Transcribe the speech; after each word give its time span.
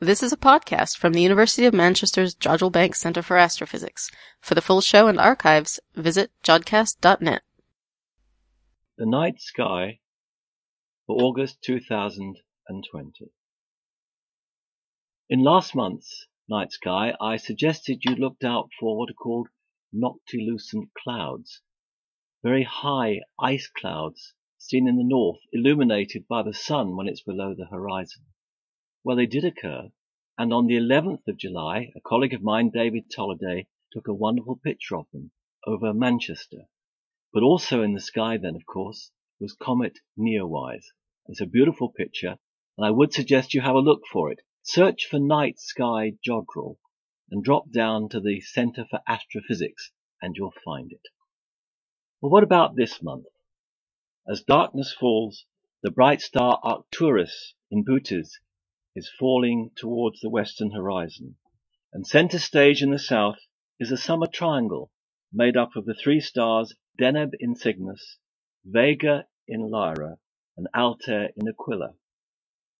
This 0.00 0.22
is 0.22 0.30
a 0.30 0.36
podcast 0.36 0.98
from 0.98 1.14
the 1.14 1.22
University 1.22 1.64
of 1.64 1.72
Manchester's 1.72 2.34
Jodrell 2.34 2.70
Bank 2.70 2.94
Centre 2.94 3.22
for 3.22 3.38
Astrophysics. 3.38 4.10
For 4.42 4.54
the 4.54 4.60
full 4.60 4.82
show 4.82 5.08
and 5.08 5.18
archives, 5.18 5.80
visit 5.94 6.30
jodcast.net. 6.44 7.40
The 8.98 9.06
Night 9.06 9.40
Sky 9.40 10.00
for 11.06 11.16
August 11.16 11.62
2020. 11.62 13.30
In 15.30 15.40
last 15.42 15.74
month's 15.74 16.26
Night 16.46 16.72
Sky, 16.72 17.14
I 17.18 17.38
suggested 17.38 18.04
you 18.04 18.16
looked 18.16 18.44
out 18.44 18.68
for 18.78 18.98
what 18.98 19.08
are 19.08 19.14
called 19.14 19.48
noctilucent 19.94 20.90
clouds, 21.02 21.62
very 22.42 22.64
high 22.64 23.20
ice 23.40 23.70
clouds 23.74 24.34
seen 24.58 24.86
in 24.88 24.98
the 24.98 25.04
north, 25.04 25.40
illuminated 25.54 26.28
by 26.28 26.42
the 26.42 26.52
sun 26.52 26.96
when 26.96 27.08
it's 27.08 27.22
below 27.22 27.54
the 27.54 27.68
horizon. 27.70 28.26
Well, 29.06 29.14
they 29.14 29.26
did 29.26 29.44
occur, 29.44 29.92
and 30.36 30.52
on 30.52 30.66
the 30.66 30.74
11th 30.74 31.28
of 31.28 31.36
July, 31.36 31.92
a 31.94 32.00
colleague 32.00 32.34
of 32.34 32.42
mine, 32.42 32.70
David 32.70 33.08
Tolliday, 33.08 33.68
took 33.92 34.08
a 34.08 34.12
wonderful 34.12 34.56
picture 34.56 34.96
of 34.96 35.08
them 35.12 35.30
over 35.64 35.94
Manchester. 35.94 36.66
But 37.32 37.44
also 37.44 37.82
in 37.84 37.94
the 37.94 38.00
sky 38.00 38.36
then, 38.36 38.56
of 38.56 38.66
course, 38.66 39.12
was 39.38 39.52
Comet 39.52 40.00
Neowise. 40.18 40.86
It's 41.28 41.40
a 41.40 41.46
beautiful 41.46 41.88
picture, 41.88 42.40
and 42.76 42.84
I 42.84 42.90
would 42.90 43.12
suggest 43.12 43.54
you 43.54 43.60
have 43.60 43.76
a 43.76 43.78
look 43.78 44.02
for 44.10 44.32
it. 44.32 44.40
Search 44.64 45.06
for 45.06 45.20
Night 45.20 45.60
Sky 45.60 46.14
Jodrell 46.20 46.78
and 47.30 47.44
drop 47.44 47.70
down 47.70 48.08
to 48.08 48.18
the 48.18 48.40
Center 48.40 48.86
for 48.90 49.02
Astrophysics 49.06 49.92
and 50.20 50.34
you'll 50.36 50.52
find 50.64 50.90
it. 50.90 51.06
Well, 52.20 52.32
what 52.32 52.42
about 52.42 52.74
this 52.74 53.00
month? 53.00 53.26
As 54.28 54.42
darkness 54.42 54.92
falls, 54.92 55.44
the 55.80 55.92
bright 55.92 56.22
star 56.22 56.58
Arcturus 56.64 57.54
in 57.70 57.84
Bootes 57.84 58.40
is 58.96 59.10
falling 59.18 59.70
towards 59.76 60.20
the 60.20 60.30
western 60.30 60.70
horizon, 60.70 61.36
and 61.92 62.06
center 62.06 62.38
stage 62.38 62.82
in 62.82 62.90
the 62.90 62.98
south 62.98 63.38
is 63.78 63.92
a 63.92 63.96
summer 63.96 64.26
triangle 64.26 64.90
made 65.30 65.54
up 65.54 65.76
of 65.76 65.84
the 65.84 65.94
three 65.94 66.18
stars 66.18 66.74
Deneb 66.98 67.34
in 67.38 67.54
Cygnus, 67.54 68.16
Vega 68.64 69.26
in 69.46 69.70
Lyra, 69.70 70.16
and 70.56 70.66
Altair 70.74 71.30
in 71.36 71.46
Aquila. 71.46 71.94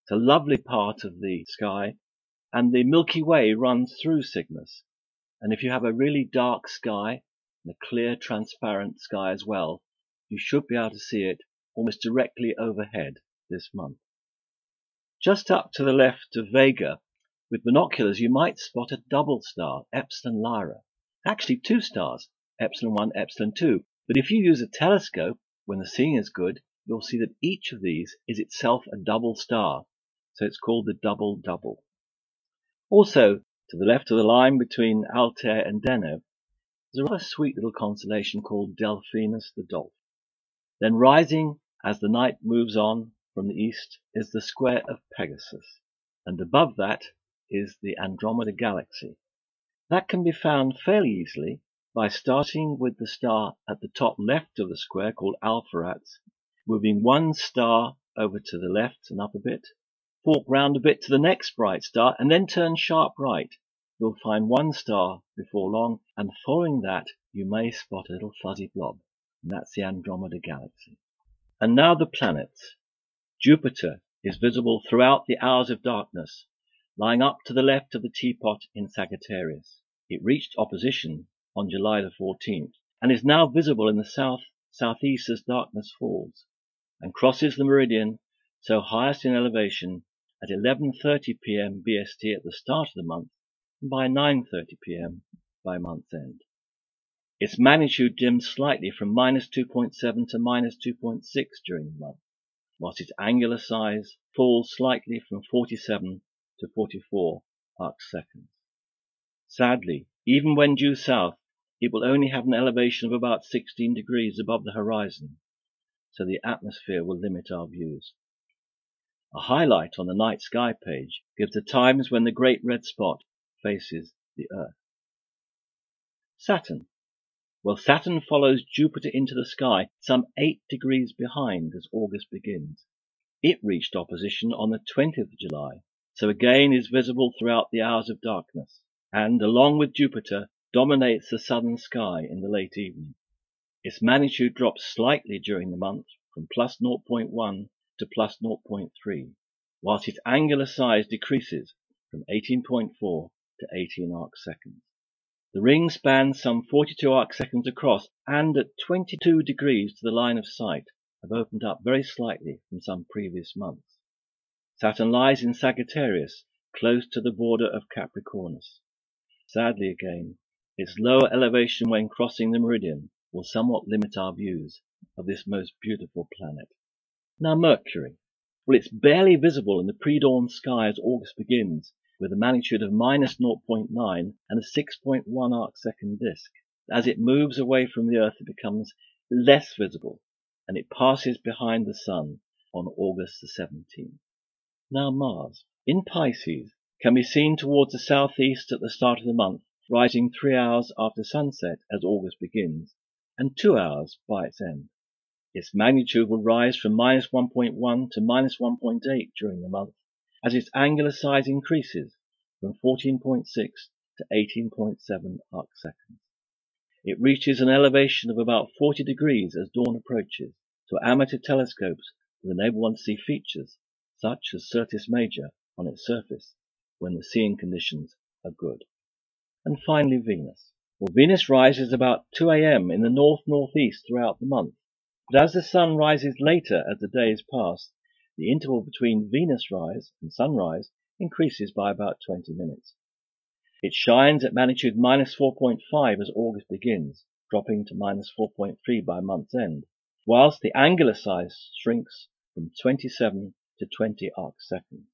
It's 0.03 0.11
a 0.11 0.17
lovely 0.17 0.57
part 0.57 1.05
of 1.05 1.21
the 1.21 1.45
sky, 1.45 1.99
and 2.51 2.73
the 2.73 2.85
Milky 2.85 3.23
Way 3.23 3.53
runs 3.53 3.95
through 4.01 4.23
Cygnus. 4.23 4.85
And 5.43 5.53
if 5.53 5.63
you 5.63 5.71
have 5.71 5.85
a 5.85 5.93
really 5.93 6.25
dark 6.25 6.67
sky, 6.67 7.23
and 7.63 7.75
a 7.75 7.87
clear 7.87 8.17
transparent 8.17 9.01
sky 9.01 9.33
as 9.33 9.45
well, 9.45 9.83
you 10.31 10.39
should 10.39 10.67
be 10.67 10.77
able 10.77 10.91
to 10.91 10.99
see 10.99 11.25
it 11.25 11.43
almost 11.75 12.01
directly 12.01 12.55
overhead 12.59 13.19
this 13.51 13.69
month. 13.75 13.99
Just 15.23 15.51
up 15.51 15.73
to 15.73 15.83
the 15.83 15.95
left 15.95 16.37
of 16.37 16.49
Vega, 16.53 17.01
with 17.51 17.65
binoculars, 17.65 18.21
you 18.21 18.29
might 18.29 18.59
spot 18.59 18.93
a 18.93 19.03
double 19.09 19.41
star, 19.41 19.87
Epsilon 19.93 20.43
Lyrae. 20.43 20.83
Actually, 21.25 21.57
two 21.57 21.81
stars, 21.81 22.29
Epsilon 22.61 22.95
1, 22.95 23.13
Epsilon 23.15 23.53
2. 23.53 23.85
But 24.07 24.19
if 24.19 24.31
you 24.31 24.45
use 24.45 24.61
a 24.61 24.67
telescope, 24.67 25.41
when 25.65 25.79
the 25.79 25.87
seeing 25.87 26.17
is 26.17 26.29
good, 26.29 26.61
you'll 26.85 27.01
see 27.01 27.19
that 27.19 27.35
each 27.41 27.73
of 27.73 27.81
these 27.81 28.17
is 28.29 28.39
itself 28.39 28.85
a 28.93 28.97
double 28.99 29.35
star. 29.35 29.87
So 30.35 30.45
it's 30.45 30.59
called 30.59 30.87
the 30.87 30.93
double 30.95 31.37
double. 31.37 31.83
Also, 32.91 33.37
to 33.71 33.77
the 33.77 33.87
left 33.87 34.11
of 34.11 34.19
the 34.19 34.23
line 34.23 34.59
between 34.59 35.07
Altair 35.07 35.67
and 35.67 35.83
Deneb, 35.83 36.23
there's 36.93 37.09
a 37.09 37.11
rather 37.11 37.25
sweet 37.25 37.57
little 37.57 37.73
constellation 37.73 38.43
called 38.43 38.77
Delphinus 38.77 39.53
the 39.57 39.63
Dolphin. 39.63 39.93
Then 40.81 40.95
rising 40.95 41.59
as 41.83 42.01
the 42.01 42.09
night 42.09 42.37
moves 42.43 42.77
on 42.77 43.13
from 43.37 43.49
the 43.49 43.63
east 43.63 43.99
is 44.15 44.31
the 44.31 44.41
square 44.41 44.83
of 44.89 44.99
Pegasus, 45.15 45.81
and 46.25 46.41
above 46.41 46.77
that 46.77 47.03
is 47.51 47.77
the 47.83 47.95
Andromeda 47.99 48.51
Galaxy. 48.51 49.19
That 49.91 50.09
can 50.09 50.25
be 50.25 50.33
found 50.33 50.79
fairly 50.79 51.11
easily 51.11 51.61
by 51.95 52.09
starting 52.09 52.79
with 52.79 52.97
the 52.97 53.07
star 53.07 53.59
at 53.69 53.83
the 53.83 53.89
top 53.89 54.17
left 54.19 54.59
of 54.59 54.71
the 54.71 54.77
square 54.79 55.13
called 55.13 55.37
Alpheratz, 55.43 56.19
moving 56.67 57.03
one 57.03 57.35
star 57.35 57.99
over 58.17 58.41
to 58.41 58.59
the 58.59 58.71
left 58.71 59.11
and 59.11 59.21
up 59.21 59.35
a 59.35 59.39
bit, 59.39 59.67
fork 60.25 60.47
round 60.49 60.79
a 60.79 60.81
bit 60.81 61.03
to 61.03 61.11
the 61.11 61.19
next 61.19 61.57
bright 61.57 61.83
star, 61.83 62.17
and 62.19 62.31
then 62.31 62.47
turn 62.47 62.75
sharp 62.75 63.13
right. 63.19 63.55
You'll 64.01 64.17
find 64.23 64.49
one 64.49 64.73
star 64.73 65.23
before 65.37 65.71
long, 65.71 66.01
and 66.17 66.31
following 66.47 66.81
that 66.81 67.09
you 67.35 67.45
may 67.45 67.71
spot 67.71 68.07
a 68.09 68.15
little 68.15 68.33
fuzzy 68.43 68.71
blob, 68.75 68.99
and 69.43 69.53
that's 69.53 69.73
the 69.73 69.83
Andromeda 69.83 70.39
Galaxy. 70.39 70.97
And 71.61 71.75
now 71.75 71.95
the 71.95 72.07
planets. 72.07 72.77
Jupiter 73.39 74.01
is 74.25 74.39
visible 74.39 74.83
throughout 74.89 75.27
the 75.27 75.37
hours 75.41 75.69
of 75.69 75.83
darkness, 75.83 76.47
lying 76.97 77.21
up 77.21 77.37
to 77.45 77.53
the 77.53 77.63
left 77.63 77.95
of 77.95 78.01
the 78.01 78.09
teapot 78.09 78.63
in 78.75 78.89
Sagittarius. 78.89 79.83
It 80.09 80.25
reached 80.25 80.55
opposition 80.57 81.27
on 81.55 81.69
July 81.69 82.01
the 82.01 82.11
14th, 82.19 82.73
and 83.03 83.13
is 83.13 83.27
now 83.27 83.47
visible 83.47 83.91
in 83.91 83.97
the 83.99 84.07
south 84.07 84.41
southeast 84.71 85.29
as 85.29 85.43
darkness 85.43 85.93
falls, 85.99 86.47
and 86.99 87.13
crosses 87.13 87.57
the 87.57 87.65
meridian, 87.65 88.21
so 88.63 88.81
highest 88.81 89.27
in 89.27 89.35
elevation, 89.35 90.05
at 90.43 90.49
11.30 90.49 91.39
p.m. 91.39 91.85
BST 91.87 92.35
at 92.35 92.43
the 92.43 92.53
start 92.53 92.89
of 92.89 92.95
the 92.95 93.03
month, 93.03 93.29
and 93.83 93.91
by 93.91 94.09
9.30 94.09 94.81
p.m. 94.83 95.25
by 95.63 95.77
month's 95.77 96.15
end. 96.15 96.41
Its 97.39 97.59
magnitude 97.59 98.17
dims 98.17 98.49
slightly 98.49 98.91
from 98.91 99.13
minus 99.13 99.47
2.7 99.47 100.27
to 100.31 100.39
minus 100.39 100.79
2.6 100.79 101.23
during 101.67 101.93
the 101.93 101.99
month, 101.99 102.17
whilst 102.79 103.01
its 103.01 103.13
angular 103.19 103.59
size 103.59 104.17
falls 104.35 104.73
slightly 104.75 105.19
from 105.19 105.43
47 105.43 106.21
to 106.61 106.69
44 106.75 107.43
arc 107.79 108.01
seconds. 108.03 108.49
Sadly, 109.47 110.07
even 110.27 110.55
when 110.55 110.75
due 110.75 110.95
south, 110.95 111.39
it 111.81 111.93
will 111.93 112.05
only 112.05 112.29
have 112.29 112.47
an 112.47 112.55
elevation 112.55 113.07
of 113.07 113.13
about 113.13 113.45
16 113.45 113.95
degrees 113.95 114.39
above 114.39 114.65
the 114.65 114.73
horizon, 114.73 115.39
so 116.11 116.25
the 116.25 116.41
atmosphere 116.45 117.05
will 117.05 117.19
limit 117.19 117.51
our 117.51 117.67
views. 117.67 118.15
A 119.35 119.41
highlight 119.41 119.99
on 119.99 120.07
the 120.07 120.15
night 120.15 120.41
sky 120.41 120.73
page 120.73 121.23
gives 121.37 121.53
the 121.53 121.61
times 121.61 122.11
when 122.11 122.25
the 122.25 122.33
great 122.33 122.61
red 122.65 122.85
spot 122.85 123.23
faces 123.63 124.15
the 124.37 124.49
Earth. 124.51 124.77
Saturn 126.39 126.87
well, 127.67 127.77
Saturn 127.77 128.21
follows 128.21 128.63
Jupiter 128.63 129.11
into 129.13 129.35
the 129.35 129.45
sky 129.45 129.89
some 129.99 130.27
eight 130.39 130.63
degrees 130.71 131.13
behind 131.13 131.73
as 131.77 131.89
August 131.91 132.31
begins. 132.31 132.87
It 133.43 133.59
reached 133.61 133.97
opposition 133.97 134.53
on 134.53 134.71
the 134.71 134.79
20th 134.79 135.33
of 135.33 135.37
July, 135.37 135.83
so 136.15 136.29
again 136.29 136.73
is 136.73 136.87
visible 136.87 137.35
throughout 137.37 137.73
the 137.73 137.81
hours 137.81 138.09
of 138.09 138.21
darkness, 138.21 138.83
and, 139.13 139.43
along 139.43 139.79
with 139.79 139.95
Jupiter, 139.95 140.49
dominates 140.73 141.29
the 141.29 141.41
southern 141.41 141.77
sky 141.77 142.21
in 142.21 142.41
the 142.41 142.49
late 142.49 142.79
evening. 142.79 143.17
Its 143.83 144.01
magnitude 144.01 144.55
drops 144.55 144.85
slightly 144.85 145.41
during 145.41 145.73
the 145.73 145.77
month 145.77 146.07
from 146.33 146.47
plus 146.55 146.79
0.1 146.81 147.69
to 147.99 148.07
plus 148.07 148.39
0.3, 148.41 149.35
whilst 149.83 150.07
its 150.07 150.21
angular 150.25 150.67
size 150.67 151.09
decreases 151.09 151.75
from 152.13 152.23
18.4 152.31 153.31
to 153.59 153.67
18 153.75 154.13
arc 154.13 154.37
seconds. 154.37 154.86
The 155.57 155.63
ring 155.63 155.89
spans 155.89 156.43
some 156.43 156.65
42 156.65 157.11
arc 157.11 157.33
seconds 157.33 157.67
across, 157.67 158.11
and 158.27 158.59
at 158.59 158.77
22 158.87 159.43
degrees 159.43 159.95
to 159.95 160.01
the 160.03 160.11
line 160.11 160.37
of 160.37 160.47
sight 160.47 160.89
have 161.23 161.33
opened 161.33 161.65
up 161.65 161.83
very 161.83 162.03
slightly 162.03 162.61
from 162.69 162.83
some 162.83 163.07
previous 163.09 163.57
months. 163.57 163.97
Saturn 164.75 165.11
lies 165.11 165.43
in 165.43 165.55
Sagittarius, 165.55 166.45
close 166.75 167.09
to 167.09 167.23
the 167.23 167.33
border 167.33 167.67
of 167.71 167.89
Capricornus. 167.89 168.81
Sadly 169.47 169.89
again, 169.89 170.37
its 170.77 170.99
lower 170.99 171.33
elevation 171.33 171.89
when 171.89 172.11
crossing 172.11 172.51
the 172.51 172.59
meridian 172.59 173.09
will 173.33 173.43
somewhat 173.43 173.89
limit 173.89 174.15
our 174.19 174.35
views 174.35 174.83
of 175.17 175.25
this 175.25 175.47
most 175.47 175.73
beautiful 175.81 176.29
planet. 176.37 176.69
Now 177.41 177.55
Mercury. 177.55 178.19
Well, 178.67 178.77
it's 178.77 178.89
barely 178.89 179.37
visible 179.37 179.81
in 179.81 179.87
the 179.87 179.95
pre-dawn 179.95 180.51
sky 180.51 180.89
as 180.89 180.99
August 181.03 181.39
begins, 181.39 181.95
with 182.19 182.33
a 182.33 182.37
magnitude 182.37 182.83
of 182.83 182.91
minus 182.91 183.37
0.9 183.37 183.89
and 184.49 184.59
a 184.59 184.63
6.1 184.63 185.53
arc 185.53 185.77
second 185.77 186.19
disk. 186.19 186.51
As 186.91 187.07
it 187.07 187.19
moves 187.19 187.59
away 187.59 187.87
from 187.87 188.07
the 188.07 188.17
Earth, 188.17 188.37
it 188.41 188.47
becomes 188.47 188.95
less 189.31 189.75
visible, 189.77 190.23
and 190.67 190.79
it 190.79 190.89
passes 190.89 191.37
behind 191.37 191.85
the 191.85 191.93
Sun 191.93 192.41
on 192.73 192.87
August 192.97 193.43
the 193.43 193.49
17th. 193.49 194.19
Now 194.91 195.11
Mars, 195.11 195.65
in 195.87 196.05
Pisces, 196.05 196.73
can 197.03 197.13
be 197.13 197.23
seen 197.23 197.57
towards 197.57 197.93
the 197.93 197.99
southeast 197.99 198.73
at 198.73 198.81
the 198.81 198.89
start 198.89 199.21
of 199.21 199.27
the 199.27 199.35
month, 199.35 199.61
rising 199.91 200.31
three 200.31 200.55
hours 200.55 200.93
after 200.99 201.23
sunset 201.23 201.81
as 201.93 202.03
August 202.03 202.41
begins, 202.41 202.95
and 203.37 203.57
two 203.57 203.77
hours 203.77 204.19
by 204.27 204.47
its 204.47 204.61
end. 204.63 204.89
Its 205.53 205.75
magnitude 205.75 206.31
will 206.31 206.43
rise 206.43 206.77
from 206.77 206.95
minus 206.95 207.29
1.1 207.29 208.11
to 208.13 208.21
minus 208.23 208.59
1.8 208.59 209.33
during 209.39 209.61
the 209.61 209.69
month, 209.69 209.93
as 210.47 210.55
its 210.55 210.71
angular 210.77 211.11
size 211.11 211.49
increases 211.49 212.15
from 212.61 212.73
14.6 212.85 213.45
to 214.17 214.25
18.7 214.33 215.39
arc 215.53 215.69
seconds. 215.75 216.21
It 217.03 217.21
reaches 217.21 217.61
an 217.61 217.69
elevation 217.69 218.31
of 218.31 218.39
about 218.39 218.69
40 218.79 219.03
degrees 219.03 219.57
as 219.61 219.71
dawn 219.75 219.97
approaches, 219.97 220.55
so 220.87 221.01
amateur 221.03 221.39
telescopes 221.43 222.13
will 222.45 222.53
enable 222.53 222.79
one 222.79 222.95
to 222.95 223.03
see 223.03 223.17
features, 223.17 223.77
such 224.19 224.51
as 224.55 224.69
Syrtis 224.69 225.07
Major, 225.09 225.51
on 225.77 225.89
its 225.89 226.07
surface, 226.07 226.55
when 227.01 227.15
the 227.15 227.25
seeing 227.25 227.57
conditions 227.57 228.15
are 228.45 228.53
good. 228.53 228.85
And 229.65 229.83
finally, 229.85 230.19
Venus. 230.19 230.71
Well, 231.01 231.13
Venus 231.13 231.49
rises 231.49 231.93
about 231.93 232.27
2 232.37 232.51
a.m. 232.51 232.93
in 232.93 233.03
the 233.03 233.11
north-northeast 233.11 234.05
throughout 234.07 234.39
the 234.39 234.47
month. 234.47 234.75
But 235.29 235.43
as 235.43 235.55
the 235.55 235.63
sun 235.63 235.97
rises 235.97 236.37
later 236.39 236.85
as 236.89 237.01
the 237.01 237.09
days 237.09 237.43
pass, 237.53 237.91
the 238.37 238.53
interval 238.53 238.83
between 238.83 239.31
Venus 239.31 239.71
rise 239.71 240.13
and 240.21 240.33
sunrise 240.33 240.91
increases 241.19 241.73
by 241.73 241.91
about 241.91 242.21
20 242.27 242.53
minutes. 242.53 242.95
It 243.83 243.95
shines 243.95 244.45
at 244.45 244.53
magnitude 244.53 244.97
minus 244.97 245.35
4.5 245.35 246.21
as 246.21 246.31
August 246.35 246.69
begins, 246.69 247.25
dropping 247.51 247.85
to 247.87 247.95
minus 247.95 248.33
4.3 248.39 249.05
by 249.05 249.21
month's 249.21 249.55
end, 249.55 249.87
whilst 250.27 250.61
the 250.61 250.73
angular 250.75 251.15
size 251.15 251.71
shrinks 251.79 252.29
from 252.53 252.73
27 252.83 253.55
to 253.79 253.87
20 253.87 254.31
arc 254.37 254.61
seconds. 254.61 255.07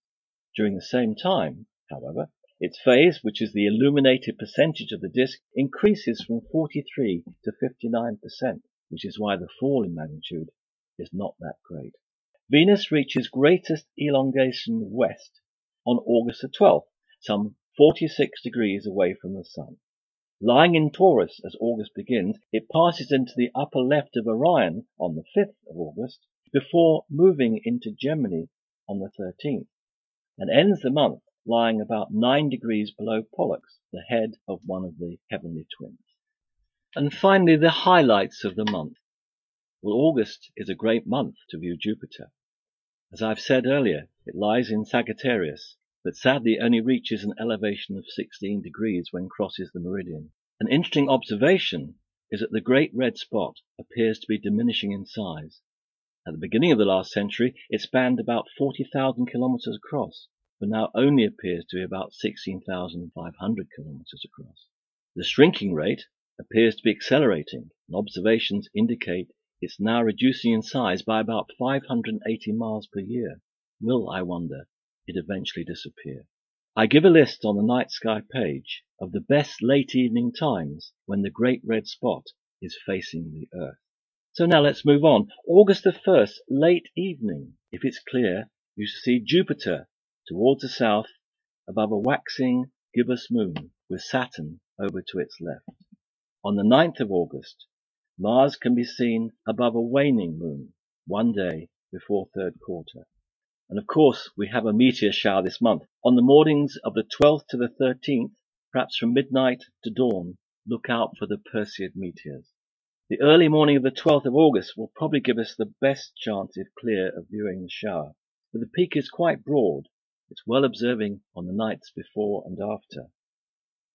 During 0.57 0.75
the 0.75 0.83
same 0.83 1.15
time, 1.15 1.67
however, 1.91 2.31
its 2.61 2.81
phase, 2.81 3.23
which 3.23 3.43
is 3.43 3.53
the 3.53 3.67
illuminated 3.67 4.39
percentage 4.39 4.93
of 4.93 5.01
the 5.01 5.09
disk, 5.09 5.41
increases 5.55 6.25
from 6.25 6.41
43 6.53 7.25
to 7.45 7.53
59%, 7.53 8.63
which 8.89 9.05
is 9.05 9.19
why 9.19 9.37
the 9.37 9.49
fall 9.59 9.85
in 9.85 9.95
magnitude 9.95 10.51
is 10.99 11.11
not 11.13 11.35
that 11.41 11.57
great. 11.65 11.95
Venus 12.55 12.93
reaches 12.93 13.29
greatest 13.29 13.87
elongation 13.99 14.91
west 14.91 15.41
on 15.87 15.97
August 16.05 16.43
the 16.43 16.49
12th, 16.49 16.85
some 17.19 17.57
46 17.79 18.43
degrees 18.43 18.87
away 18.87 19.15
from 19.15 19.33
the 19.33 19.43
Sun. 19.43 19.79
Lying 20.39 20.75
in 20.75 20.91
Taurus 20.91 21.41
as 21.47 21.57
August 21.61 21.93
begins, 21.95 22.37
it 22.53 22.69
passes 22.69 23.11
into 23.11 23.33
the 23.35 23.51
upper 23.55 23.79
left 23.79 24.19
of 24.19 24.27
Orion 24.27 24.87
on 24.99 25.15
the 25.15 25.25
5th 25.35 25.55
of 25.67 25.79
August 25.79 26.27
before 26.53 27.07
moving 27.09 27.59
into 27.65 27.91
Gemini 27.91 28.49
on 28.87 28.99
the 28.99 29.11
13th, 29.19 29.69
and 30.37 30.51
ends 30.51 30.83
the 30.83 30.91
month 30.91 31.23
lying 31.47 31.81
about 31.81 32.13
9 32.13 32.51
degrees 32.51 32.91
below 32.91 33.23
Pollux, 33.35 33.79
the 33.95 34.05
head 34.11 34.35
of 34.47 34.61
one 34.67 34.85
of 34.85 34.99
the 34.99 35.17
heavenly 35.31 35.67
twins. 35.75 36.01
And 36.95 37.15
finally, 37.15 37.57
the 37.57 37.71
highlights 37.71 38.45
of 38.45 38.57
the 38.57 38.71
month. 38.71 38.99
Well, 39.81 39.95
August 39.95 40.53
is 40.55 40.69
a 40.69 40.75
great 40.75 41.07
month 41.07 41.37
to 41.49 41.59
view 41.59 41.79
Jupiter. 41.81 42.31
As 43.15 43.21
I've 43.21 43.41
said 43.41 43.67
earlier, 43.67 44.09
it 44.25 44.35
lies 44.35 44.71
in 44.71 44.87
Sagittarius, 44.87 45.77
but 46.03 46.17
sadly 46.17 46.59
only 46.59 46.81
reaches 46.81 47.25
an 47.25 47.35
elevation 47.39 47.99
of 47.99 48.09
16 48.09 48.63
degrees 48.63 49.13
when 49.13 49.29
crosses 49.29 49.71
the 49.71 49.81
meridian. 49.81 50.33
An 50.61 50.69
interesting 50.69 51.11
observation 51.11 51.97
is 52.31 52.41
that 52.41 52.53
the 52.53 52.63
great 52.63 52.91
red 52.95 53.19
spot 53.19 53.61
appears 53.79 54.19
to 54.21 54.27
be 54.27 54.39
diminishing 54.39 54.93
in 54.93 55.05
size. 55.05 55.61
At 56.27 56.33
the 56.33 56.39
beginning 56.39 56.73
of 56.73 56.79
the 56.79 56.87
last 56.87 57.13
century, 57.13 57.55
it 57.69 57.83
spanned 57.83 58.19
about 58.19 58.49
40,000 58.57 59.27
kilometers 59.27 59.77
across, 59.77 60.29
but 60.59 60.71
now 60.71 60.91
only 60.95 61.27
appears 61.27 61.67
to 61.67 61.77
be 61.77 61.83
about 61.83 62.15
16,500 62.15 63.69
kilometers 63.77 64.25
across. 64.25 64.69
The 65.15 65.23
shrinking 65.23 65.75
rate 65.75 66.07
appears 66.39 66.77
to 66.77 66.83
be 66.83 66.93
accelerating, 66.93 67.73
and 67.89 67.95
observations 67.95 68.71
indicate 68.75 69.33
it's 69.63 69.79
now 69.79 70.03
reducing 70.03 70.53
in 70.53 70.61
size 70.61 71.03
by 71.03 71.21
about 71.21 71.53
580 71.57 72.53
miles 72.53 72.89
per 72.89 72.99
year. 72.99 73.41
Will, 73.81 74.11
I 74.11 74.21
wonder, 74.23 74.67
it 75.07 75.15
eventually 75.17 75.65
disappear? 75.65 76.27
I 76.75 76.87
give 76.87 77.05
a 77.05 77.11
list 77.11 77.45
on 77.45 77.57
the 77.57 77.63
night 77.63 77.93
sky 77.93 78.23
page 78.29 78.83
of 79.01 79.13
the 79.13 79.21
best 79.21 79.63
late 79.63 79.95
evening 79.95 80.33
times 80.33 80.93
when 81.07 81.23
the 81.23 81.31
great 81.31 81.63
red 81.65 81.87
spot 81.87 82.25
is 82.61 82.77
facing 82.85 83.31
the 83.31 83.49
earth. 83.57 83.79
So 84.33 84.47
now 84.47 84.63
let's 84.63 84.85
move 84.85 85.05
on. 85.05 85.29
August 85.47 85.85
the 85.85 85.93
1st, 85.93 86.39
late 86.49 86.89
evening. 86.97 87.55
If 87.71 87.85
it's 87.85 88.01
clear, 88.01 88.51
you 88.75 88.89
shall 88.89 89.01
see 89.03 89.21
Jupiter 89.25 89.89
towards 90.27 90.63
the 90.63 90.69
south 90.69 91.07
above 91.69 91.93
a 91.93 91.99
waxing 91.99 92.73
gibbous 92.93 93.29
moon 93.31 93.71
with 93.89 94.01
Saturn 94.01 94.59
over 94.77 95.03
to 95.03 95.19
its 95.21 95.41
left. 95.41 95.69
On 96.45 96.57
the 96.57 96.65
9th 96.65 96.99
of 96.99 97.13
August, 97.13 97.67
Mars 98.23 98.55
can 98.55 98.73
be 98.77 98.85
seen 98.85 99.33
above 99.49 99.75
a 99.75 99.81
waning 99.81 100.39
moon 100.39 100.73
one 101.09 101.33
day 101.33 101.69
before 101.91 102.29
third 102.33 102.61
quarter. 102.65 103.05
And 103.69 103.81
of 103.81 103.89
course, 103.89 104.31
we 104.37 104.47
have 104.47 104.65
a 104.65 104.73
meteor 104.73 105.11
shower 105.11 105.43
this 105.43 105.61
month. 105.61 105.83
On 106.05 106.15
the 106.15 106.23
mornings 106.23 106.77
of 106.85 106.95
the 106.95 107.03
12th 107.03 107.49
to 107.49 107.57
the 107.57 107.67
13th, 107.67 108.31
perhaps 108.71 108.97
from 108.97 109.13
midnight 109.13 109.65
to 109.83 109.91
dawn, 109.91 110.39
look 110.65 110.89
out 110.89 111.19
for 111.19 111.27
the 111.27 111.37
Perseid 111.37 111.97
meteors. 111.97 112.53
The 113.09 113.21
early 113.21 113.49
morning 113.49 113.77
of 113.77 113.83
the 113.83 113.91
12th 113.91 114.27
of 114.27 114.37
August 114.37 114.77
will 114.77 114.93
probably 114.95 115.19
give 115.19 115.39
us 115.39 115.57
the 115.57 115.75
best 115.81 116.15
chance, 116.15 116.57
if 116.57 116.69
clear, 116.79 117.09
of 117.09 117.27
viewing 117.29 117.63
the 117.63 117.69
shower. 117.69 118.15
But 118.53 118.61
the 118.61 118.69
peak 118.69 118.97
is 118.97 119.11
quite 119.11 119.45
broad 119.45 119.89
it's 120.31 120.47
well 120.47 120.65
observing 120.65 121.23
on 121.35 121.47
the 121.47 121.53
nights 121.53 121.91
before 121.91 122.45
and 122.47 122.59
after. 122.61 123.11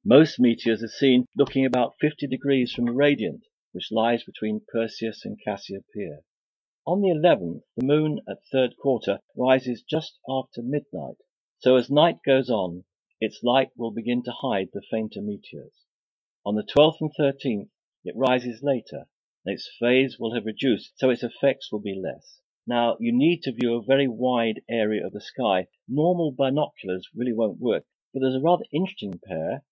Most 0.03 0.38
meteors 0.38 0.83
are 0.83 0.89
seen 0.89 1.25
looking 1.33 1.65
about 1.65 1.95
50 2.01 2.27
degrees 2.27 2.74
from 2.74 2.85
the 2.85 2.91
radiant, 2.91 3.45
which 3.77 3.91
lies 3.91 4.24
between 4.24 4.65
Perseus 4.74 5.24
and 5.24 5.39
Cassiopeia. 5.39 6.24
On 6.88 7.00
the 7.00 7.09
11th, 7.09 7.62
the 7.75 7.85
moon 7.85 8.19
at 8.27 8.44
third 8.51 8.75
quarter 8.75 9.19
rises 9.35 9.83
just 9.83 10.18
after 10.27 10.63
midnight, 10.63 11.18
so 11.59 11.75
as 11.75 11.88
night 11.88 12.18
goes 12.25 12.50
on, 12.50 12.85
its 13.21 13.44
light 13.44 13.69
will 13.77 13.91
begin 13.91 14.24
to 14.24 14.31
hide 14.31 14.69
the 14.74 14.81
fainter 14.81 15.21
meteors. 15.21 15.85
On 16.44 16.56
the 16.56 16.63
12th 16.63 17.01
and 17.01 17.12
13th, 17.19 17.69
it 18.03 18.15
rises 18.15 18.63
later, 18.63 19.07
and 19.45 19.53
its 19.53 19.69
phase 19.79 20.18
will 20.19 20.33
have 20.33 20.47
reduced, 20.47 20.97
so 20.97 21.12
its 21.12 21.21
effects 21.21 21.71
will 21.71 21.79
be 21.79 21.94
less. 21.94 22.41
Now, 22.65 22.97
you 23.00 23.12
need 23.12 23.44
to 23.44 23.51
view 23.51 23.75
a 23.75 23.83
very 23.83 24.07
wide 24.07 24.63
area 24.68 25.06
of 25.06 25.13
the 25.13 25.21
sky. 25.21 25.68
Normal 25.88 26.31
binoculars 26.31 27.07
really 27.13 27.33
won't 27.33 27.59
work, 27.59 27.85
but 28.12 28.21
there's 28.21 28.33
a 28.33 28.41
rather 28.41 28.65
interesting 28.74 29.19
pair 29.24 29.63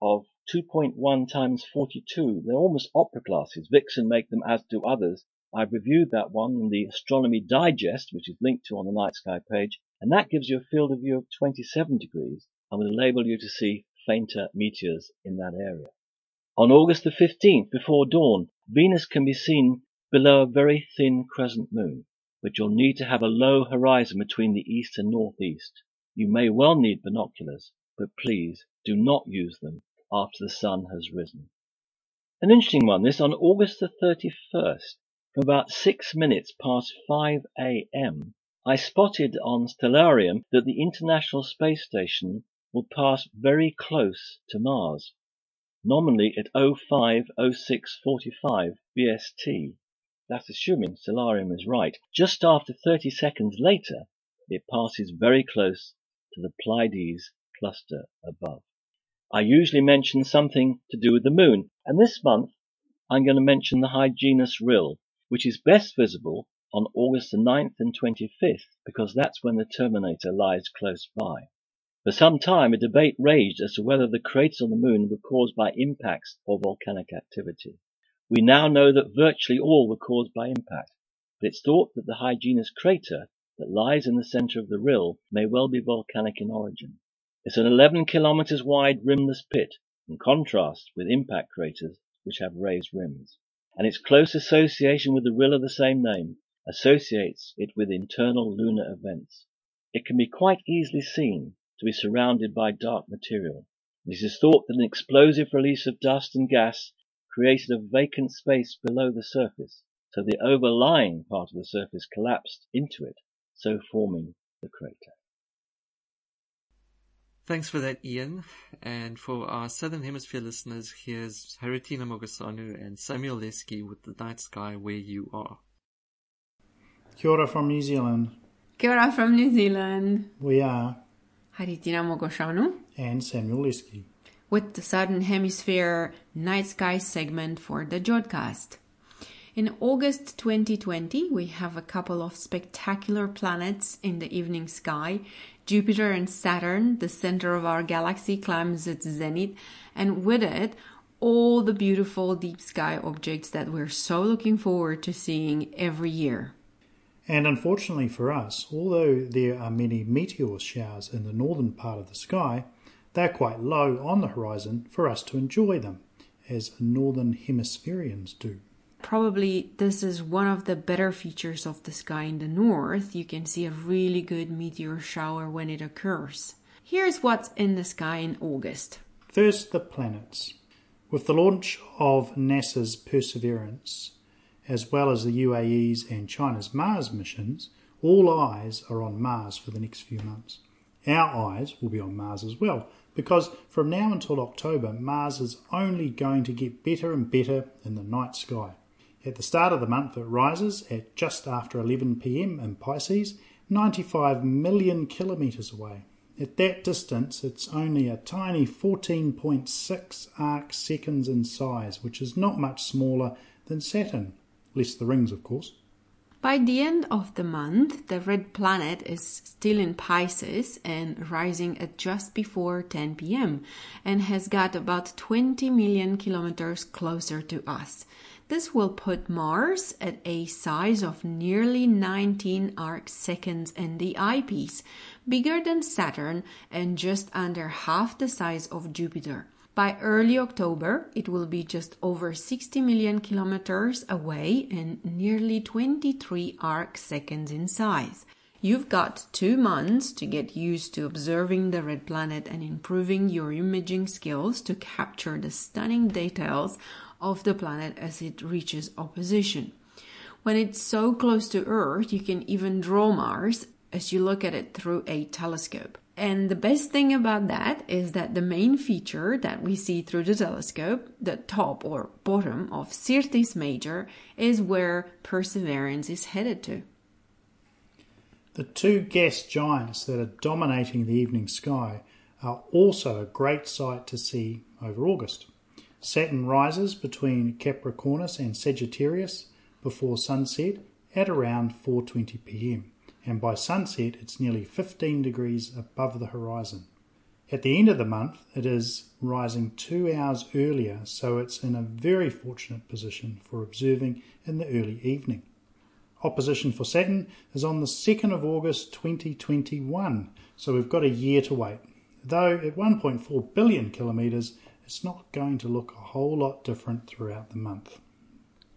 of 0.00 0.26
2.1 0.54 1.28
times 1.28 1.64
42. 1.64 2.42
They're 2.44 2.56
almost 2.56 2.90
opera 2.94 3.22
glasses. 3.22 3.68
Vixen 3.70 4.08
make 4.08 4.28
them 4.28 4.42
as 4.46 4.62
do 4.64 4.82
others. 4.82 5.24
I've 5.54 5.72
reviewed 5.72 6.10
that 6.10 6.30
one 6.30 6.60
in 6.60 6.68
the 6.70 6.84
Astronomy 6.84 7.40
Digest, 7.40 8.12
which 8.12 8.28
is 8.28 8.36
linked 8.40 8.66
to 8.66 8.78
on 8.78 8.86
the 8.86 8.92
night 8.92 9.14
sky 9.14 9.40
page, 9.50 9.80
and 10.00 10.10
that 10.12 10.28
gives 10.28 10.48
you 10.48 10.58
a 10.58 10.64
field 10.64 10.92
of 10.92 11.00
view 11.00 11.18
of 11.18 11.26
27 11.38 11.98
degrees 11.98 12.46
and 12.70 12.78
will 12.78 12.92
enable 12.92 13.26
you 13.26 13.38
to 13.38 13.48
see 13.48 13.84
fainter 14.06 14.48
meteors 14.52 15.12
in 15.24 15.36
that 15.36 15.54
area. 15.54 15.88
On 16.56 16.72
August 16.72 17.04
the 17.04 17.10
15th, 17.10 17.70
before 17.70 18.06
dawn, 18.06 18.48
Venus 18.68 19.06
can 19.06 19.24
be 19.24 19.32
seen 19.32 19.82
below 20.10 20.42
a 20.42 20.46
very 20.46 20.86
thin 20.96 21.24
crescent 21.28 21.72
moon 21.72 22.06
but 22.44 22.58
you'll 22.58 22.68
need 22.68 22.94
to 22.94 23.06
have 23.06 23.22
a 23.22 23.26
low 23.26 23.64
horizon 23.64 24.18
between 24.18 24.52
the 24.52 24.70
east 24.70 24.98
and 24.98 25.08
northeast. 25.10 25.82
You 26.14 26.28
may 26.28 26.50
well 26.50 26.78
need 26.78 27.02
binoculars, 27.02 27.72
but 27.96 28.16
please 28.18 28.66
do 28.84 28.96
not 28.96 29.24
use 29.28 29.56
them 29.60 29.82
after 30.12 30.36
the 30.40 30.50
sun 30.50 30.86
has 30.92 31.12
risen. 31.12 31.48
An 32.42 32.50
interesting 32.50 32.86
one, 32.86 33.02
this 33.02 33.20
on 33.20 33.32
August 33.32 33.80
the 33.80 33.90
31st, 34.02 34.96
from 35.32 35.42
about 35.42 35.70
six 35.70 36.14
minutes 36.14 36.52
past 36.60 36.92
5 37.08 37.46
a.m., 37.58 38.34
I 38.66 38.76
spotted 38.76 39.36
on 39.42 39.68
Stellarium 39.68 40.44
that 40.50 40.64
the 40.64 40.82
International 40.82 41.42
Space 41.42 41.84
Station 41.84 42.44
will 42.72 42.86
pass 42.92 43.28
very 43.32 43.70
close 43.70 44.40
to 44.48 44.58
Mars, 44.58 45.12
nominally 45.84 46.34
at 46.36 46.48
050645 46.54 48.72
BST. 48.98 49.76
That's 50.28 50.50
assuming 50.50 50.96
Stellarium 50.96 51.54
is 51.54 51.66
right. 51.66 51.96
Just 52.12 52.42
after 52.42 52.72
30 52.72 53.10
seconds 53.10 53.56
later, 53.58 54.06
it 54.48 54.64
passes 54.68 55.10
very 55.10 55.44
close 55.44 55.94
to 56.32 56.40
the 56.40 56.52
Pleiades 56.60 57.30
cluster 57.58 58.06
above. 58.24 58.62
I 59.32 59.40
usually 59.40 59.82
mention 59.82 60.24
something 60.24 60.80
to 60.90 60.96
do 60.96 61.12
with 61.12 61.24
the 61.24 61.30
moon, 61.30 61.70
and 61.86 61.98
this 62.00 62.22
month 62.22 62.52
I'm 63.10 63.24
going 63.24 63.36
to 63.36 63.42
mention 63.42 63.80
the 63.80 63.88
Hyginus 63.88 64.60
Rill, 64.60 64.98
which 65.28 65.46
is 65.46 65.60
best 65.60 65.96
visible 65.96 66.48
on 66.72 66.86
August 66.94 67.30
the 67.30 67.38
9th 67.38 67.74
and 67.78 67.94
25th, 67.96 68.66
because 68.84 69.14
that's 69.14 69.42
when 69.42 69.56
the 69.56 69.64
Terminator 69.64 70.32
lies 70.32 70.68
close 70.68 71.08
by. 71.16 71.48
For 72.02 72.12
some 72.12 72.38
time, 72.38 72.74
a 72.74 72.76
debate 72.76 73.16
raged 73.18 73.60
as 73.60 73.74
to 73.74 73.82
whether 73.82 74.06
the 74.06 74.18
craters 74.18 74.60
on 74.60 74.70
the 74.70 74.76
moon 74.76 75.08
were 75.08 75.16
caused 75.16 75.54
by 75.54 75.72
impacts 75.76 76.38
or 76.44 76.58
volcanic 76.58 77.12
activity. 77.12 77.78
We 78.28 78.42
now 78.42 78.68
know 78.68 78.92
that 78.92 79.14
virtually 79.14 79.58
all 79.58 79.88
were 79.88 79.96
caused 79.96 80.34
by 80.34 80.48
impact, 80.48 80.92
but 81.40 81.48
it's 81.48 81.62
thought 81.62 81.94
that 81.94 82.06
the 82.06 82.16
Hyginus 82.20 82.74
crater 82.74 83.28
that 83.58 83.70
lies 83.70 84.06
in 84.06 84.16
the 84.16 84.24
center 84.24 84.60
of 84.60 84.68
the 84.68 84.78
rill 84.78 85.18
may 85.30 85.46
well 85.46 85.68
be 85.68 85.80
volcanic 85.80 86.40
in 86.40 86.50
origin. 86.50 86.98
It's 87.46 87.58
an 87.58 87.66
11 87.66 88.06
kilometers 88.06 88.64
wide 88.64 89.04
rimless 89.04 89.42
pit, 89.42 89.74
in 90.08 90.16
contrast 90.16 90.90
with 90.96 91.10
impact 91.10 91.50
craters 91.50 91.98
which 92.22 92.38
have 92.38 92.56
raised 92.56 92.94
rims. 92.94 93.36
And 93.76 93.86
its 93.86 93.98
close 93.98 94.34
association 94.34 95.12
with 95.12 95.24
the 95.24 95.32
rill 95.34 95.52
of 95.52 95.60
the 95.60 95.68
same 95.68 96.02
name 96.02 96.38
associates 96.66 97.52
it 97.58 97.76
with 97.76 97.90
internal 97.90 98.50
lunar 98.56 98.90
events. 98.90 99.44
It 99.92 100.06
can 100.06 100.16
be 100.16 100.26
quite 100.26 100.62
easily 100.66 101.02
seen 101.02 101.56
to 101.80 101.84
be 101.84 101.92
surrounded 101.92 102.54
by 102.54 102.70
dark 102.70 103.10
material. 103.10 103.66
It 104.06 104.22
is 104.22 104.38
thought 104.38 104.66
that 104.66 104.76
an 104.76 104.82
explosive 104.82 105.52
release 105.52 105.86
of 105.86 106.00
dust 106.00 106.34
and 106.34 106.48
gas 106.48 106.94
created 107.28 107.72
a 107.72 107.78
vacant 107.78 108.32
space 108.32 108.78
below 108.82 109.10
the 109.10 109.22
surface, 109.22 109.82
so 110.14 110.22
the 110.22 110.38
overlying 110.42 111.24
part 111.24 111.50
of 111.50 111.58
the 111.58 111.66
surface 111.66 112.06
collapsed 112.06 112.66
into 112.72 113.04
it, 113.04 113.16
so 113.52 113.80
forming 113.90 114.34
the 114.62 114.70
crater. 114.70 115.12
Thanks 117.46 117.68
for 117.68 117.78
that, 117.80 118.02
Ian. 118.04 118.44
And 118.82 119.18
for 119.18 119.46
our 119.50 119.68
Southern 119.68 120.02
Hemisphere 120.02 120.40
listeners, 120.40 120.94
here's 121.04 121.58
Haritina 121.62 122.04
Mogoshanu 122.06 122.74
and 122.80 122.98
Samuel 122.98 123.36
Leski 123.38 123.86
with 123.86 124.02
The 124.02 124.14
Night 124.18 124.40
Sky 124.40 124.76
Where 124.76 124.94
You 124.94 125.28
Are. 125.32 125.58
Kia 127.16 127.30
ora 127.30 127.46
from 127.46 127.68
New 127.68 127.82
Zealand. 127.82 128.30
Kia 128.78 128.90
ora 128.92 129.12
from 129.12 129.36
New 129.36 129.52
Zealand. 129.52 130.30
We 130.40 130.62
are 130.62 130.96
Haritina 131.58 132.02
Mogoshanu 132.02 132.72
and 132.96 133.22
Samuel 133.22 133.58
Leski. 133.64 134.04
with 134.50 134.74
the 134.74 134.82
Southern 134.82 135.20
Hemisphere 135.22 136.12
Night 136.34 136.66
Sky 136.66 136.98
segment 136.98 137.58
for 137.60 137.84
the 137.84 138.00
Jodcast. 138.00 138.78
In 139.56 139.76
August 139.78 140.36
2020, 140.38 141.30
we 141.30 141.46
have 141.46 141.76
a 141.76 141.82
couple 141.82 142.20
of 142.20 142.34
spectacular 142.34 143.28
planets 143.28 144.00
in 144.02 144.18
the 144.18 144.36
evening 144.36 144.66
sky. 144.66 145.20
Jupiter 145.64 146.10
and 146.10 146.28
Saturn, 146.28 146.98
the 146.98 147.08
center 147.08 147.54
of 147.54 147.64
our 147.64 147.84
galaxy, 147.84 148.36
climbs 148.36 148.88
its 148.88 149.08
zenith, 149.08 149.52
and 149.94 150.24
with 150.24 150.42
it, 150.42 150.74
all 151.20 151.62
the 151.62 151.72
beautiful 151.72 152.34
deep 152.34 152.60
sky 152.60 152.98
objects 152.98 153.48
that 153.50 153.68
we're 153.68 153.88
so 153.88 154.22
looking 154.22 154.58
forward 154.58 155.04
to 155.04 155.12
seeing 155.12 155.72
every 155.76 156.10
year. 156.10 156.50
And 157.28 157.46
unfortunately 157.46 158.08
for 158.08 158.32
us, 158.32 158.66
although 158.72 159.20
there 159.20 159.56
are 159.56 159.70
many 159.70 160.02
meteor 160.02 160.58
showers 160.58 161.08
in 161.08 161.22
the 161.22 161.32
northern 161.32 161.70
part 161.70 162.00
of 162.00 162.08
the 162.08 162.16
sky, 162.16 162.64
they're 163.12 163.28
quite 163.28 163.60
low 163.60 164.04
on 164.04 164.20
the 164.20 164.34
horizon 164.34 164.88
for 164.90 165.08
us 165.08 165.22
to 165.22 165.38
enjoy 165.38 165.78
them, 165.78 166.00
as 166.48 166.72
northern 166.80 167.34
hemispherians 167.34 168.36
do. 168.36 168.58
Probably 169.04 169.70
this 169.76 170.02
is 170.02 170.22
one 170.22 170.46
of 170.46 170.64
the 170.64 170.74
better 170.74 171.12
features 171.12 171.66
of 171.66 171.82
the 171.82 171.92
sky 171.92 172.22
in 172.22 172.38
the 172.38 172.48
north. 172.48 173.14
You 173.14 173.26
can 173.26 173.44
see 173.44 173.66
a 173.66 173.70
really 173.70 174.22
good 174.22 174.50
meteor 174.50 174.98
shower 174.98 175.48
when 175.50 175.68
it 175.68 175.82
occurs. 175.82 176.54
Here's 176.82 177.22
what's 177.22 177.50
in 177.54 177.74
the 177.74 177.84
sky 177.84 178.16
in 178.16 178.38
August. 178.40 179.00
First, 179.28 179.72
the 179.72 179.78
planets. 179.78 180.54
With 181.10 181.26
the 181.26 181.34
launch 181.34 181.78
of 181.98 182.34
NASA's 182.34 182.96
Perseverance, 182.96 184.12
as 184.66 184.90
well 184.90 185.10
as 185.10 185.26
the 185.26 185.44
UAE's 185.44 186.10
and 186.10 186.26
China's 186.26 186.72
Mars 186.72 187.12
missions, 187.12 187.68
all 188.00 188.40
eyes 188.40 188.84
are 188.88 189.02
on 189.02 189.20
Mars 189.20 189.58
for 189.58 189.70
the 189.70 189.80
next 189.80 190.00
few 190.00 190.20
months. 190.20 190.60
Our 191.06 191.52
eyes 191.52 191.74
will 191.82 191.90
be 191.90 192.00
on 192.00 192.16
Mars 192.16 192.42
as 192.42 192.58
well, 192.58 192.88
because 193.14 193.50
from 193.68 193.90
now 193.90 194.10
until 194.12 194.40
October, 194.40 194.94
Mars 194.94 195.40
is 195.40 195.58
only 195.70 196.08
going 196.08 196.42
to 196.44 196.54
get 196.54 196.82
better 196.82 197.12
and 197.12 197.30
better 197.30 197.66
in 197.84 197.96
the 197.96 198.02
night 198.02 198.34
sky. 198.34 198.76
At 199.26 199.36
the 199.36 199.42
start 199.42 199.72
of 199.72 199.80
the 199.80 199.86
month, 199.86 200.18
it 200.18 200.24
rises 200.24 200.84
at 200.90 201.16
just 201.16 201.46
after 201.46 201.80
11 201.80 202.16
pm 202.16 202.60
in 202.60 202.76
Pisces, 202.76 203.38
95 203.70 204.44
million 204.44 205.06
kilometres 205.06 205.72
away. 205.72 206.04
At 206.38 206.56
that 206.58 206.84
distance, 206.84 207.42
it's 207.42 207.68
only 207.68 208.08
a 208.08 208.18
tiny 208.18 208.66
14.6 208.66 210.28
arc 210.38 210.72
seconds 210.74 211.28
in 211.28 211.44
size, 211.44 212.02
which 212.02 212.20
is 212.20 212.36
not 212.36 212.58
much 212.58 212.82
smaller 212.82 213.36
than 213.66 213.80
Saturn, 213.80 214.34
less 214.74 214.94
the 214.94 215.06
rings, 215.06 215.32
of 215.32 215.42
course. 215.42 215.72
By 216.44 216.58
the 216.58 216.80
end 216.80 217.06
of 217.10 217.34
the 217.36 217.44
month, 217.44 218.08
the 218.08 218.20
red 218.20 218.52
planet 218.52 219.02
is 219.06 219.26
still 219.26 219.78
in 219.78 219.94
Pisces 219.94 220.78
and 220.84 221.30
rising 221.30 221.78
at 221.78 221.96
just 221.96 222.34
before 222.34 222.82
10 222.82 223.14
pm 223.14 223.62
and 224.04 224.20
has 224.20 224.48
got 224.48 224.76
about 224.76 225.16
20 225.16 225.70
million 225.70 226.18
kilometers 226.18 226.84
closer 226.84 227.40
to 227.40 227.62
us. 227.66 228.04
This 228.48 228.74
will 228.74 228.90
put 228.90 229.30
Mars 229.30 229.94
at 230.02 230.20
a 230.26 230.44
size 230.44 231.02
of 231.02 231.24
nearly 231.24 231.86
19 231.86 232.74
arc 232.76 233.08
seconds 233.08 233.70
in 233.72 233.96
the 233.96 234.18
eyepiece, 234.18 234.82
bigger 235.26 235.62
than 235.64 235.82
Saturn 235.82 236.44
and 236.70 236.98
just 236.98 237.30
under 237.32 237.68
half 237.68 238.18
the 238.18 238.28
size 238.28 238.66
of 238.66 238.92
Jupiter. 238.92 239.46
By 239.74 239.96
early 240.00 240.38
October, 240.38 241.10
it 241.14 241.28
will 241.28 241.46
be 241.46 241.64
just 241.64 241.96
over 242.02 242.34
60 242.34 242.80
million 242.82 243.20
kilometers 243.20 244.04
away 244.10 244.68
and 244.70 245.02
nearly 245.04 245.60
23 245.60 246.58
arc 246.60 246.98
seconds 246.98 247.50
in 247.50 247.66
size. 247.66 248.26
You've 248.60 248.88
got 248.88 249.26
two 249.32 249.56
months 249.56 250.12
to 250.12 250.26
get 250.26 250.56
used 250.56 250.94
to 250.94 251.06
observing 251.06 251.70
the 251.70 251.82
red 251.82 252.06
planet 252.06 252.46
and 252.48 252.62
improving 252.62 253.28
your 253.28 253.52
imaging 253.52 254.06
skills 254.06 254.60
to 254.62 254.74
capture 254.74 255.38
the 255.38 255.50
stunning 255.50 256.08
details 256.08 256.78
of 257.24 257.42
the 257.42 257.54
planet 257.54 257.98
as 257.98 258.20
it 258.20 258.42
reaches 258.42 258.90
opposition. 258.98 259.72
When 260.44 260.56
it's 260.56 260.80
so 260.80 261.14
close 261.14 261.48
to 261.48 261.64
Earth, 261.64 262.12
you 262.12 262.20
can 262.20 262.48
even 262.48 262.82
draw 262.82 263.12
Mars 263.12 263.66
as 263.92 264.12
you 264.12 264.22
look 264.22 264.44
at 264.44 264.54
it 264.54 264.74
through 264.74 265.02
a 265.06 265.24
telescope. 265.24 265.96
And 266.16 266.48
the 266.48 266.54
best 266.54 266.90
thing 266.92 267.12
about 267.12 267.48
that 267.48 267.82
is 267.88 268.12
that 268.12 268.34
the 268.34 268.42
main 268.42 268.76
feature 268.76 269.38
that 269.38 269.62
we 269.62 269.74
see 269.74 270.02
through 270.02 270.24
the 270.24 270.34
telescope, 270.34 271.08
the 271.20 271.38
top 271.38 271.84
or 271.84 272.10
bottom 272.22 272.72
of 272.72 272.92
Syrtis 272.92 273.56
Major, 273.56 274.06
is 274.36 274.60
where 274.60 275.08
Perseverance 275.22 276.10
is 276.10 276.26
headed 276.26 276.62
to. 276.64 276.82
The 278.52 278.64
two 278.64 279.00
gas 279.00 279.42
giants 279.42 280.04
that 280.04 280.20
are 280.20 280.30
dominating 280.40 281.06
the 281.06 281.14
evening 281.14 281.48
sky 281.48 282.02
are 282.42 282.62
also 282.70 283.22
a 283.22 283.24
great 283.24 283.66
sight 283.66 284.06
to 284.08 284.18
see 284.18 284.62
over 284.80 285.06
August. 285.06 285.46
Saturn 286.04 286.44
rises 286.44 286.94
between 286.94 287.54
Capricornus 287.54 288.38
and 288.38 288.54
Sagittarius 288.54 289.46
before 289.82 290.18
sunset 290.18 290.80
at 291.16 291.30
around 291.30 291.74
4:20 291.82 292.44
p.m. 292.44 292.92
and 293.24 293.40
by 293.40 293.54
sunset 293.54 294.16
it's 294.20 294.38
nearly 294.38 294.64
15 294.64 295.22
degrees 295.22 295.72
above 295.74 296.20
the 296.20 296.26
horizon. 296.26 296.84
At 297.50 297.62
the 297.62 297.78
end 297.78 297.88
of 297.88 297.96
the 297.96 298.04
month 298.04 298.44
it 298.54 298.66
is 298.66 299.12
rising 299.22 299.70
2 299.76 300.12
hours 300.12 300.44
earlier 300.54 301.00
so 301.04 301.38
it's 301.38 301.64
in 301.64 301.74
a 301.74 301.80
very 301.80 302.28
fortunate 302.28 302.86
position 302.86 303.40
for 303.42 303.62
observing 303.62 304.22
in 304.44 304.58
the 304.58 304.68
early 304.68 305.00
evening. 305.02 305.42
Opposition 306.22 306.70
for 306.70 306.84
Saturn 306.84 307.28
is 307.54 307.64
on 307.64 307.80
the 307.80 307.86
2nd 307.86 308.30
of 308.30 308.44
August 308.44 308.92
2021 308.92 310.28
so 310.54 310.74
we've 310.74 310.90
got 310.90 311.02
a 311.02 311.08
year 311.08 311.40
to 311.40 311.54
wait. 311.54 311.78
Though 312.22 312.58
at 312.58 312.76
1.4 312.76 313.54
billion 313.54 313.90
kilometres 313.90 314.58
it's 314.84 315.04
not 315.04 315.32
going 315.32 315.58
to 315.58 315.68
look 315.68 315.92
a 315.92 316.00
whole 316.00 316.38
lot 316.38 316.64
different 316.64 317.06
throughout 317.06 317.50
the 317.50 317.58
month. 317.58 318.00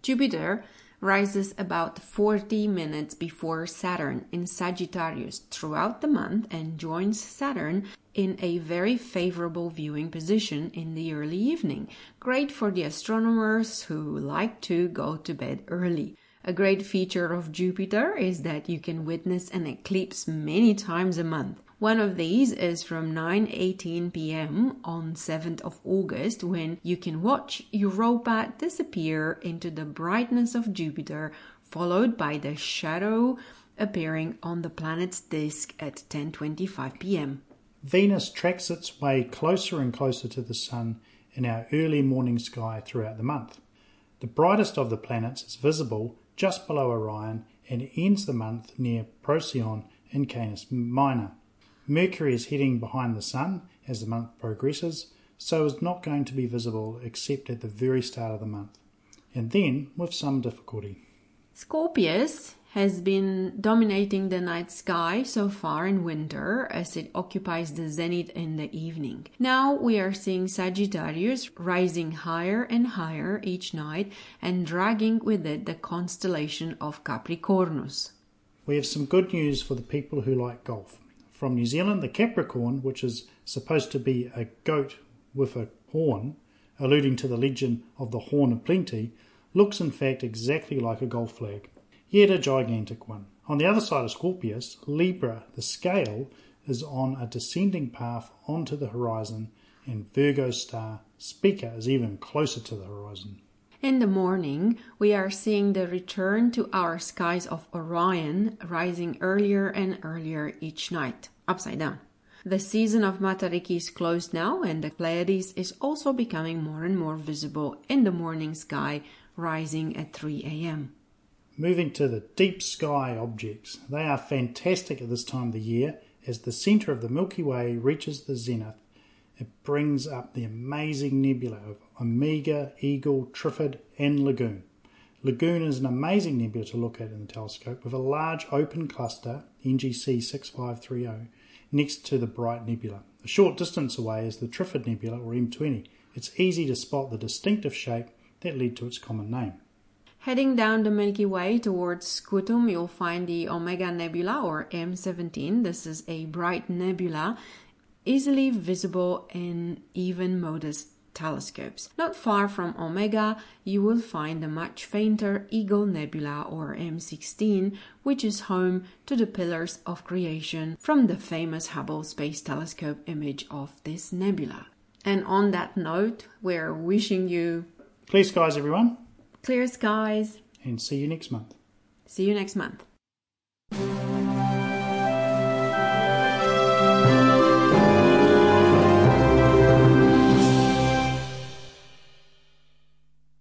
Jupiter 0.02 0.64
rises 1.00 1.54
about 1.58 2.00
40 2.00 2.68
minutes 2.68 3.14
before 3.14 3.68
Saturn 3.68 4.26
in 4.32 4.48
Sagittarius 4.48 5.40
throughout 5.52 6.02
the 6.02 6.08
month 6.08 6.48
and 6.50 6.80
joins 6.80 7.22
Saturn 7.22 7.86
in 8.14 8.38
a 8.42 8.58
very 8.58 8.98
favorable 8.98 9.70
viewing 9.70 10.10
position 10.10 10.72
in 10.74 10.96
the 10.96 11.14
early 11.14 11.38
evening. 11.38 11.88
Great 12.20 12.52
for 12.52 12.72
the 12.72 12.84
astronomers 12.84 13.84
who 13.84 14.18
like 14.18 14.60
to 14.62 14.88
go 14.88 15.18
to 15.18 15.34
bed 15.34 15.64
early. 15.68 16.18
A 16.44 16.54
great 16.54 16.84
feature 16.84 17.34
of 17.34 17.52
Jupiter 17.52 18.16
is 18.16 18.42
that 18.42 18.70
you 18.70 18.80
can 18.80 19.06
witness 19.06 19.50
an 19.52 19.68
eclipse 19.68 20.28
many 20.28 20.74
times 20.74 21.18
a 21.18 21.24
month. 21.24 21.62
One 21.80 22.00
of 22.00 22.18
these 22.18 22.54
is 22.54 22.82
from 22.82 23.14
9:18 23.14 24.12
p.m. 24.12 24.78
on 24.84 25.14
7th 25.14 25.62
of 25.62 25.80
August 25.86 26.44
when 26.44 26.80
you 26.82 26.98
can 26.98 27.22
watch 27.22 27.62
Europa 27.72 28.52
disappear 28.58 29.38
into 29.44 29.70
the 29.70 29.86
brightness 29.86 30.56
of 30.56 30.74
Jupiter 30.74 31.32
followed 31.62 32.18
by 32.18 32.40
the 32.40 32.56
shadow 32.56 33.38
appearing 33.78 34.40
on 34.42 34.64
the 34.64 34.72
planet's 34.72 35.22
disk 35.22 35.76
at 35.80 36.04
10:25 36.10 37.00
p.m. 37.00 37.44
Venus 37.84 38.32
tracks 38.32 38.72
its 38.72 39.00
way 39.00 39.24
closer 39.24 39.80
and 39.80 39.94
closer 39.94 40.28
to 40.28 40.42
the 40.42 40.56
Sun 40.56 41.00
in 41.34 41.46
our 41.46 41.68
early 41.72 42.02
morning 42.02 42.40
sky 42.40 42.82
throughout 42.84 43.18
the 43.18 43.24
month. 43.24 43.60
The 44.22 44.26
brightest 44.26 44.80
of 44.80 44.90
the 44.90 44.98
planets 44.98 45.44
is 45.44 45.56
visible 45.56 46.16
just 46.36 46.66
below 46.66 46.90
Orion 46.90 47.46
and 47.70 47.88
ends 47.96 48.26
the 48.26 48.34
month 48.34 48.80
near 48.80 49.06
Procyon 49.22 49.84
in 50.10 50.26
Canis 50.26 50.72
Minor. 50.72 51.34
Mercury 51.90 52.34
is 52.34 52.48
heading 52.48 52.80
behind 52.80 53.16
the 53.16 53.22
Sun 53.22 53.62
as 53.88 54.02
the 54.02 54.08
month 54.08 54.38
progresses, 54.40 55.08
so 55.38 55.66
is 55.66 55.82
not 55.82 56.04
going 56.04 56.26
to 56.26 56.34
be 56.34 56.46
visible 56.46 57.00
except 57.02 57.50
at 57.50 57.62
the 57.62 57.68
very 57.68 58.02
start 58.02 58.34
of 58.34 58.42
the 58.42 58.46
month, 58.46 58.78
and 59.34 59.52
then 59.52 59.92
with 59.96 60.14
some 60.14 60.42
difficulty. 60.42 61.08
Scorpius 61.54 62.56
has 62.72 63.00
been 63.00 63.54
dominating 63.62 64.28
the 64.28 64.42
night 64.42 64.70
sky 64.70 65.24
so 65.24 65.48
far 65.48 65.88
in 65.88 66.04
winter 66.04 66.68
as 66.70 66.98
it 66.98 67.10
occupies 67.16 67.74
the 67.74 67.90
zenith 67.90 68.30
in 68.32 68.58
the 68.58 68.78
evening. 68.78 69.26
Now 69.40 69.74
we 69.74 69.98
are 69.98 70.14
seeing 70.14 70.50
Sagittarius 70.50 71.58
rising 71.58 72.12
higher 72.12 72.64
and 72.64 72.86
higher 72.88 73.40
each 73.44 73.74
night 73.74 74.12
and 74.42 74.66
dragging 74.66 75.20
with 75.20 75.46
it 75.46 75.66
the 75.66 75.74
constellation 75.74 76.78
of 76.82 77.06
Capricornus. 77.06 78.12
We 78.66 78.76
have 78.76 78.86
some 78.86 79.06
good 79.06 79.32
news 79.32 79.62
for 79.62 79.76
the 79.76 79.82
people 79.82 80.22
who 80.22 80.36
like 80.36 80.66
golf. 80.66 81.00
From 81.38 81.54
New 81.54 81.68
Zealand, 81.68 82.02
the 82.02 82.10
Capricorn, 82.10 82.82
which 82.82 83.04
is 83.04 83.28
supposed 83.46 83.92
to 83.92 84.00
be 84.00 84.32
a 84.36 84.46
goat 84.64 84.98
with 85.36 85.56
a 85.56 85.68
horn, 85.92 86.36
alluding 86.80 87.16
to 87.18 87.28
the 87.28 87.38
legend 87.38 87.84
of 88.00 88.10
the 88.10 88.18
Horn 88.18 88.52
of 88.52 88.66
Plenty, 88.66 89.14
looks 89.54 89.80
in 89.80 89.92
fact 89.92 90.24
exactly 90.24 90.80
like 90.80 91.00
a 91.00 91.06
golf 91.06 91.34
flag, 91.38 91.70
yet 92.10 92.32
a 92.32 92.40
gigantic 92.40 93.08
one. 93.08 93.28
On 93.48 93.60
the 93.60 93.68
other 93.68 93.82
side 93.82 94.06
of 94.06 94.10
Scorpius, 94.10 94.78
Libra, 94.88 95.44
the 95.54 95.62
scale, 95.62 96.28
is 96.66 96.82
on 96.82 97.16
a 97.22 97.28
descending 97.28 97.92
path 97.92 98.32
onto 98.48 98.76
the 98.76 98.88
horizon, 98.88 99.52
and 99.86 100.12
Virgo's 100.16 100.60
star 100.60 101.02
Spica, 101.20 101.72
is 101.78 101.88
even 101.88 102.18
closer 102.18 102.62
to 102.62 102.74
the 102.74 102.86
horizon. 102.86 103.44
In 103.80 104.00
the 104.00 104.08
morning, 104.08 104.80
we 104.98 105.14
are 105.14 105.30
seeing 105.30 105.74
the 105.74 105.88
return 105.88 106.50
to 106.54 106.68
our 106.74 106.98
skies 106.98 107.46
of 107.46 107.68
Orion 107.76 108.58
rising 108.68 109.20
earlier 109.22 109.68
and 109.68 110.00
earlier 110.02 110.56
each 110.60 110.92
night, 110.92 111.30
upside 111.48 111.78
down. 111.78 112.00
The 112.44 112.58
season 112.58 113.04
of 113.04 113.20
Matariki 113.20 113.78
is 113.78 113.92
closed 113.92 114.34
now, 114.34 114.64
and 114.64 114.84
the 114.84 114.90
Pleiades 114.90 115.54
is 115.54 115.76
also 115.80 116.12
becoming 116.12 116.64
more 116.64 116.86
and 116.86 116.98
more 116.98 117.18
visible 117.18 117.84
in 117.88 118.04
the 118.04 118.12
morning 118.12 118.56
sky, 118.56 119.04
rising 119.36 119.96
at 119.96 120.12
3 120.12 120.44
a.m. 120.44 120.94
Moving 121.56 121.92
to 121.94 122.08
the 122.08 122.24
deep 122.36 122.64
sky 122.64 123.16
objects. 123.16 123.78
They 123.90 124.04
are 124.04 124.18
fantastic 124.18 125.04
at 125.04 125.10
this 125.10 125.24
time 125.24 125.50
of 125.50 125.54
the 125.54 125.60
year 125.60 126.00
as 126.26 126.40
the 126.40 126.52
centre 126.52 126.92
of 126.92 127.02
the 127.02 127.10
Milky 127.10 127.44
Way 127.44 127.78
reaches 127.78 128.24
the 128.24 128.38
zenith 128.38 128.76
it 129.40 129.48
brings 129.64 130.08
up 130.08 130.34
the 130.34 130.44
amazing 130.44 131.22
nebula 131.22 131.58
of 131.68 131.78
Omega, 132.02 132.74
Eagle, 132.80 133.28
Trifid, 133.28 133.80
and 133.98 134.24
Lagoon. 134.24 134.64
Lagoon 135.24 135.62
is 135.62 135.80
an 135.80 135.86
amazing 135.86 136.38
nebula 136.38 136.66
to 136.66 136.78
look 136.78 137.02
at 137.02 137.12
in 137.12 137.20
the 137.20 137.32
telescope 137.32 137.84
with 137.84 137.94
a 137.94 137.98
large 137.98 138.46
open 138.52 138.88
cluster, 138.88 139.44
NGC 139.66 140.22
6530, 140.24 141.30
next 141.72 142.06
to 142.06 142.18
the 142.18 142.28
Bright 142.28 142.66
Nebula. 142.66 143.02
A 143.24 143.28
short 143.28 143.58
distance 143.58 143.98
away 143.98 144.26
is 144.26 144.38
the 144.38 144.48
Trifid 144.48 144.88
Nebula, 144.88 145.20
or 145.20 145.34
M20. 145.34 145.86
It's 146.16 146.40
easy 146.40 146.66
to 146.68 146.76
spot 146.76 147.12
the 147.12 147.18
distinctive 147.18 147.76
shape 147.76 148.08
that 148.42 148.58
led 148.58 148.78
to 148.78 148.88
its 148.88 148.98
common 148.98 149.30
name. 149.30 149.54
Heading 150.20 150.56
down 150.56 150.84
the 150.84 150.92
Milky 150.92 151.26
Way 151.26 151.58
towards 151.58 152.06
Scutum, 152.06 152.70
you'll 152.70 152.88
find 152.88 153.28
the 153.28 153.48
Omega 153.48 153.92
Nebula 153.92 154.42
or 154.44 154.68
M17. 154.72 155.64
This 155.64 155.86
is 155.86 156.04
a 156.08 156.26
bright 156.26 156.70
nebula 156.70 157.38
easily 158.08 158.50
visible 158.50 159.28
in 159.34 159.82
even 159.94 160.40
modest 160.40 160.90
telescopes. 161.18 161.90
Not 161.98 162.16
far 162.16 162.48
from 162.48 162.76
Omega, 162.80 163.38
you 163.64 163.82
will 163.82 164.00
find 164.00 164.42
the 164.42 164.48
much 164.48 164.86
fainter 164.86 165.48
Eagle 165.50 165.88
Nebula 165.88 166.46
or 166.48 166.76
M16, 166.76 167.76
which 168.04 168.24
is 168.24 168.42
home 168.42 168.86
to 169.08 169.16
the 169.16 169.26
pillars 169.26 169.80
of 169.86 170.04
creation 170.04 170.78
from 170.80 171.08
the 171.08 171.18
famous 171.18 171.68
Hubble 171.68 172.04
Space 172.04 172.42
Telescope 172.42 173.00
image 173.08 173.48
of 173.50 173.82
this 173.84 174.14
nebula. 174.14 174.68
And 175.04 175.26
on 175.26 175.52
that 175.52 175.76
note, 175.76 176.28
we're 176.42 176.74
wishing 176.74 177.28
you 177.28 177.66
clear 178.08 178.24
skies, 178.24 178.56
everyone, 178.56 178.98
clear 179.42 179.66
skies, 179.68 180.38
and 180.64 180.80
see 180.80 180.98
you 180.98 181.08
next 181.08 181.32
month. 181.32 181.56
See 182.06 182.26
you 182.28 182.36
next 182.36 182.56
month. 182.56 182.84